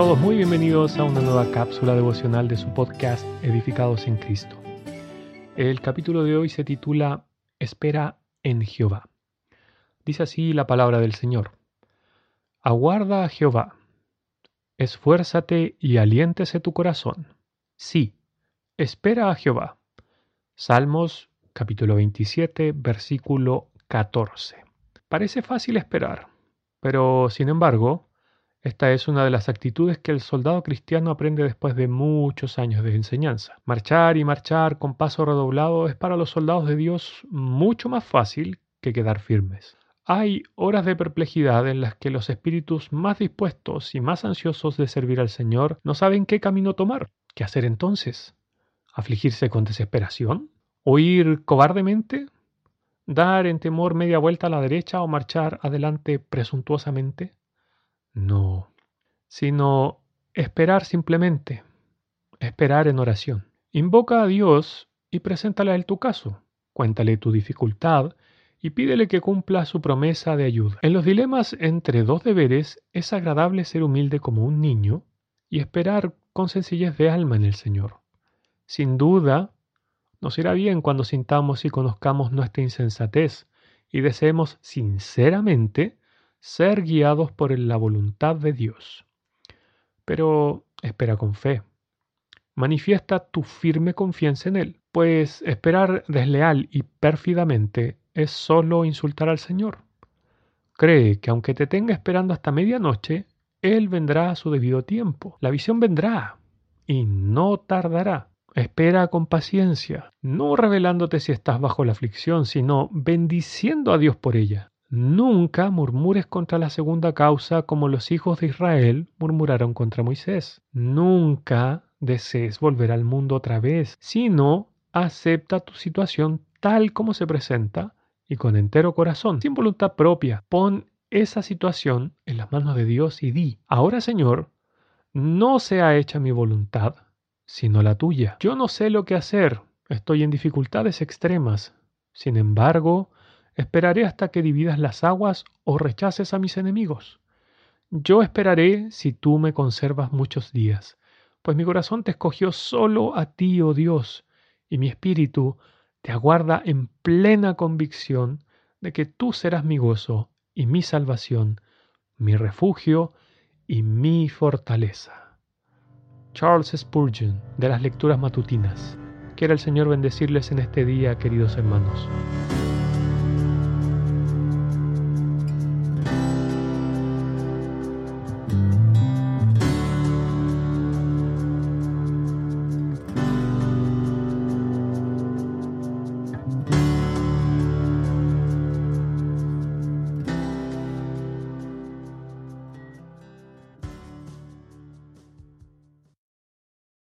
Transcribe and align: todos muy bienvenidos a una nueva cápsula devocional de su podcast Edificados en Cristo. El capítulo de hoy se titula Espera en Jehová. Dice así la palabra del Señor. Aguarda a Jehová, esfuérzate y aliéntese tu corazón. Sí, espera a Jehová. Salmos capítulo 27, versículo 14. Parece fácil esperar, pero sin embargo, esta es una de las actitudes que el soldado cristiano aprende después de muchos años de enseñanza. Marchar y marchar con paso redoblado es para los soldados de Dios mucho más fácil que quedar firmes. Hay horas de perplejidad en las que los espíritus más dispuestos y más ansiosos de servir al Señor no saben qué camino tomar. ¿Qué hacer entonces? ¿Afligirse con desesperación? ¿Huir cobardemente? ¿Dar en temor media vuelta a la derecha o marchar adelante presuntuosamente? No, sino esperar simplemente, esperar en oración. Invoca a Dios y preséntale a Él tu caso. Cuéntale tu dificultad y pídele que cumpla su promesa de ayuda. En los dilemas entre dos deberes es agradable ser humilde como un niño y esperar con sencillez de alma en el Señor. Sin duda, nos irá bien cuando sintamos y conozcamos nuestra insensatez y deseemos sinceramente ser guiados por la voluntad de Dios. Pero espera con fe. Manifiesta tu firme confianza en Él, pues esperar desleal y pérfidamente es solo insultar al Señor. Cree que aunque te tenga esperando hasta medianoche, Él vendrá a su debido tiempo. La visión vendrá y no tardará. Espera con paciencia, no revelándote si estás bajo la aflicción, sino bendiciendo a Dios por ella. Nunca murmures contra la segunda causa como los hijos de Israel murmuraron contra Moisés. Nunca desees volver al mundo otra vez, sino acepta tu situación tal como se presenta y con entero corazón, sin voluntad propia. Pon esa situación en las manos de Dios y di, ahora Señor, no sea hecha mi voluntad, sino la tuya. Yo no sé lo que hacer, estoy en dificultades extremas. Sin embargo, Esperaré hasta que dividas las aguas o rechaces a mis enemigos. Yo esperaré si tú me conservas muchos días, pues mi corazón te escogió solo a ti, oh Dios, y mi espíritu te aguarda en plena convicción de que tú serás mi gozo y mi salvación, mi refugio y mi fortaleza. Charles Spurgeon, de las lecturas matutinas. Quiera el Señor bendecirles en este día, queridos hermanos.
todos 0.00 0.18
muy 0.18 0.36
bienvenidos 0.36 0.96
a 0.96 1.04
una 1.04 1.20
nueva 1.20 1.52
cápsula 1.52 1.94
devocional 1.94 2.48
de 2.48 2.56
su 2.56 2.72
podcast 2.72 3.22
Edificados 3.44 4.06
en 4.06 4.16
Cristo. 4.16 4.56
El 5.56 5.82
capítulo 5.82 6.24
de 6.24 6.38
hoy 6.38 6.48
se 6.48 6.64
titula 6.64 7.26
Espera 7.58 8.16
en 8.42 8.62
Jehová. 8.62 9.10
Dice 10.06 10.22
así 10.22 10.54
la 10.54 10.66
palabra 10.66 11.00
del 11.00 11.12
Señor. 11.12 11.50
Aguarda 12.62 13.24
a 13.24 13.28
Jehová, 13.28 13.74
esfuérzate 14.78 15.76
y 15.78 15.98
aliéntese 15.98 16.60
tu 16.60 16.72
corazón. 16.72 17.34
Sí, 17.76 18.14
espera 18.78 19.28
a 19.28 19.34
Jehová. 19.34 19.76
Salmos 20.54 21.28
capítulo 21.52 21.96
27, 21.96 22.72
versículo 22.74 23.68
14. 23.88 24.64
Parece 25.10 25.42
fácil 25.42 25.76
esperar, 25.76 26.28
pero 26.80 27.28
sin 27.28 27.50
embargo, 27.50 28.08
esta 28.62 28.92
es 28.92 29.08
una 29.08 29.24
de 29.24 29.30
las 29.30 29.48
actitudes 29.48 29.96
que 29.96 30.12
el 30.12 30.20
soldado 30.20 30.62
cristiano 30.62 31.10
aprende 31.10 31.42
después 31.42 31.74
de 31.74 31.88
muchos 31.88 32.58
años 32.58 32.84
de 32.84 32.94
enseñanza. 32.94 33.54
Marchar 33.64 34.18
y 34.18 34.24
marchar 34.24 34.78
con 34.78 34.94
paso 34.94 35.24
redoblado 35.24 35.88
es 35.88 35.96
para 35.96 36.18
los 36.18 36.28
soldados 36.28 36.68
de 36.68 36.76
Dios 36.76 37.26
mucho 37.30 37.88
más 37.88 38.04
fácil 38.04 38.58
que 38.82 38.92
quedar 38.92 39.20
firmes. 39.20 39.78
Hay 40.04 40.42
horas 40.56 40.84
de 40.84 40.94
perplejidad 40.94 41.68
en 41.68 41.80
las 41.80 41.94
que 41.94 42.10
los 42.10 42.28
espíritus 42.28 42.92
más 42.92 43.18
dispuestos 43.18 43.94
y 43.94 44.02
más 44.02 44.26
ansiosos 44.26 44.76
de 44.76 44.88
servir 44.88 45.20
al 45.20 45.30
Señor 45.30 45.80
no 45.82 45.94
saben 45.94 46.26
qué 46.26 46.38
camino 46.38 46.74
tomar. 46.74 47.10
¿Qué 47.34 47.44
hacer 47.44 47.64
entonces? 47.64 48.34
¿Afligirse 48.92 49.48
con 49.48 49.64
desesperación? 49.64 50.50
¿Huir 50.84 51.46
cobardemente? 51.46 52.26
¿Dar 53.06 53.46
en 53.46 53.58
temor 53.58 53.94
media 53.94 54.18
vuelta 54.18 54.48
a 54.48 54.50
la 54.50 54.60
derecha 54.60 55.00
o 55.00 55.08
marchar 55.08 55.60
adelante 55.62 56.18
presuntuosamente? 56.18 57.34
No, 58.12 58.72
sino 59.28 60.00
esperar 60.34 60.84
simplemente, 60.84 61.62
esperar 62.38 62.88
en 62.88 62.98
oración. 62.98 63.48
Invoca 63.72 64.22
a 64.22 64.26
Dios 64.26 64.88
y 65.10 65.20
preséntale 65.20 65.72
a 65.72 65.74
Él 65.74 65.86
tu 65.86 65.98
caso. 65.98 66.42
Cuéntale 66.72 67.16
tu 67.16 67.30
dificultad 67.30 68.16
y 68.60 68.70
pídele 68.70 69.08
que 69.08 69.20
cumpla 69.20 69.64
su 69.64 69.80
promesa 69.80 70.36
de 70.36 70.44
ayuda. 70.44 70.78
En 70.82 70.92
los 70.92 71.04
dilemas 71.04 71.56
entre 71.60 72.02
dos 72.02 72.22
deberes 72.24 72.82
es 72.92 73.12
agradable 73.12 73.64
ser 73.64 73.82
humilde 73.82 74.20
como 74.20 74.44
un 74.44 74.60
niño 74.60 75.04
y 75.48 75.60
esperar 75.60 76.14
con 76.32 76.48
sencillez 76.48 76.96
de 76.98 77.10
alma 77.10 77.36
en 77.36 77.44
el 77.44 77.54
Señor. 77.54 78.00
Sin 78.66 78.98
duda, 78.98 79.52
nos 80.20 80.38
irá 80.38 80.52
bien 80.52 80.82
cuando 80.82 81.04
sintamos 81.04 81.64
y 81.64 81.70
conozcamos 81.70 82.32
nuestra 82.32 82.62
insensatez 82.62 83.48
y 83.90 84.00
deseemos 84.00 84.58
sinceramente 84.60 85.98
ser 86.40 86.82
guiados 86.82 87.30
por 87.32 87.56
la 87.58 87.76
voluntad 87.76 88.36
de 88.36 88.52
Dios. 88.52 89.04
Pero 90.04 90.64
espera 90.82 91.16
con 91.16 91.34
fe. 91.34 91.62
Manifiesta 92.54 93.20
tu 93.20 93.42
firme 93.42 93.94
confianza 93.94 94.48
en 94.48 94.56
Él, 94.56 94.80
pues 94.92 95.42
esperar 95.42 96.04
desleal 96.08 96.68
y 96.70 96.82
pérfidamente 96.82 97.98
es 98.12 98.30
solo 98.30 98.84
insultar 98.84 99.28
al 99.28 99.38
Señor. 99.38 99.78
Cree 100.72 101.20
que 101.20 101.30
aunque 101.30 101.54
te 101.54 101.66
tenga 101.66 101.94
esperando 101.94 102.34
hasta 102.34 102.50
medianoche, 102.52 103.26
Él 103.62 103.88
vendrá 103.88 104.30
a 104.30 104.36
su 104.36 104.50
debido 104.50 104.82
tiempo. 104.82 105.36
La 105.40 105.50
visión 105.50 105.78
vendrá 105.78 106.38
y 106.86 107.04
no 107.04 107.58
tardará. 107.58 108.30
Espera 108.54 109.06
con 109.08 109.26
paciencia, 109.26 110.12
no 110.22 110.56
revelándote 110.56 111.20
si 111.20 111.30
estás 111.30 111.60
bajo 111.60 111.84
la 111.84 111.92
aflicción, 111.92 112.46
sino 112.46 112.88
bendiciendo 112.92 113.92
a 113.92 113.98
Dios 113.98 114.16
por 114.16 114.36
ella. 114.36 114.69
Nunca 114.90 115.70
murmures 115.70 116.26
contra 116.26 116.58
la 116.58 116.68
segunda 116.68 117.12
causa 117.12 117.62
como 117.62 117.86
los 117.86 118.10
hijos 118.10 118.40
de 118.40 118.48
Israel 118.48 119.08
murmuraron 119.18 119.72
contra 119.72 120.02
Moisés. 120.02 120.62
Nunca 120.72 121.84
desees 122.00 122.58
volver 122.58 122.90
al 122.90 123.04
mundo 123.04 123.36
otra 123.36 123.60
vez, 123.60 123.96
sino 124.00 124.68
acepta 124.92 125.60
tu 125.60 125.74
situación 125.74 126.40
tal 126.58 126.92
como 126.92 127.14
se 127.14 127.28
presenta 127.28 127.94
y 128.28 128.34
con 128.34 128.56
entero 128.56 128.92
corazón, 128.94 129.40
sin 129.40 129.54
voluntad 129.54 129.94
propia. 129.94 130.44
Pon 130.48 130.90
esa 131.08 131.42
situación 131.42 132.14
en 132.26 132.36
las 132.36 132.50
manos 132.50 132.74
de 132.74 132.84
Dios 132.84 133.22
y 133.22 133.30
di, 133.30 133.60
ahora 133.68 134.00
Señor, 134.00 134.50
no 135.12 135.60
sea 135.60 135.96
hecha 135.96 136.18
mi 136.18 136.32
voluntad, 136.32 136.96
sino 137.46 137.82
la 137.84 137.96
tuya. 137.96 138.38
Yo 138.40 138.56
no 138.56 138.66
sé 138.66 138.90
lo 138.90 139.04
que 139.04 139.14
hacer, 139.14 139.60
estoy 139.88 140.24
en 140.24 140.30
dificultades 140.30 141.00
extremas. 141.00 141.74
Sin 142.12 142.36
embargo, 142.36 143.10
Esperaré 143.60 144.06
hasta 144.06 144.28
que 144.28 144.40
dividas 144.40 144.78
las 144.78 145.04
aguas 145.04 145.44
o 145.64 145.76
rechaces 145.76 146.32
a 146.32 146.38
mis 146.38 146.56
enemigos. 146.56 147.20
Yo 147.90 148.22
esperaré 148.22 148.90
si 148.90 149.12
tú 149.12 149.38
me 149.38 149.52
conservas 149.52 150.12
muchos 150.12 150.50
días, 150.54 150.96
pues 151.42 151.58
mi 151.58 151.64
corazón 151.64 152.02
te 152.02 152.12
escogió 152.12 152.52
solo 152.52 153.14
a 153.18 153.26
ti, 153.26 153.60
oh 153.60 153.74
Dios, 153.74 154.24
y 154.70 154.78
mi 154.78 154.88
espíritu 154.88 155.58
te 156.00 156.10
aguarda 156.10 156.62
en 156.64 156.86
plena 157.02 157.52
convicción 157.52 158.44
de 158.80 158.94
que 158.94 159.04
tú 159.04 159.34
serás 159.34 159.62
mi 159.62 159.76
gozo 159.76 160.30
y 160.54 160.64
mi 160.64 160.80
salvación, 160.80 161.60
mi 162.16 162.36
refugio 162.36 163.12
y 163.66 163.82
mi 163.82 164.30
fortaleza. 164.30 165.36
Charles 166.32 166.72
Spurgeon, 166.74 167.38
de 167.58 167.68
las 167.68 167.82
lecturas 167.82 168.18
matutinas. 168.18 168.96
Quiera 169.36 169.52
el 169.52 169.58
Señor 169.58 169.90
bendecirles 169.90 170.50
en 170.50 170.60
este 170.60 170.86
día, 170.86 171.18
queridos 171.18 171.58
hermanos. 171.58 172.08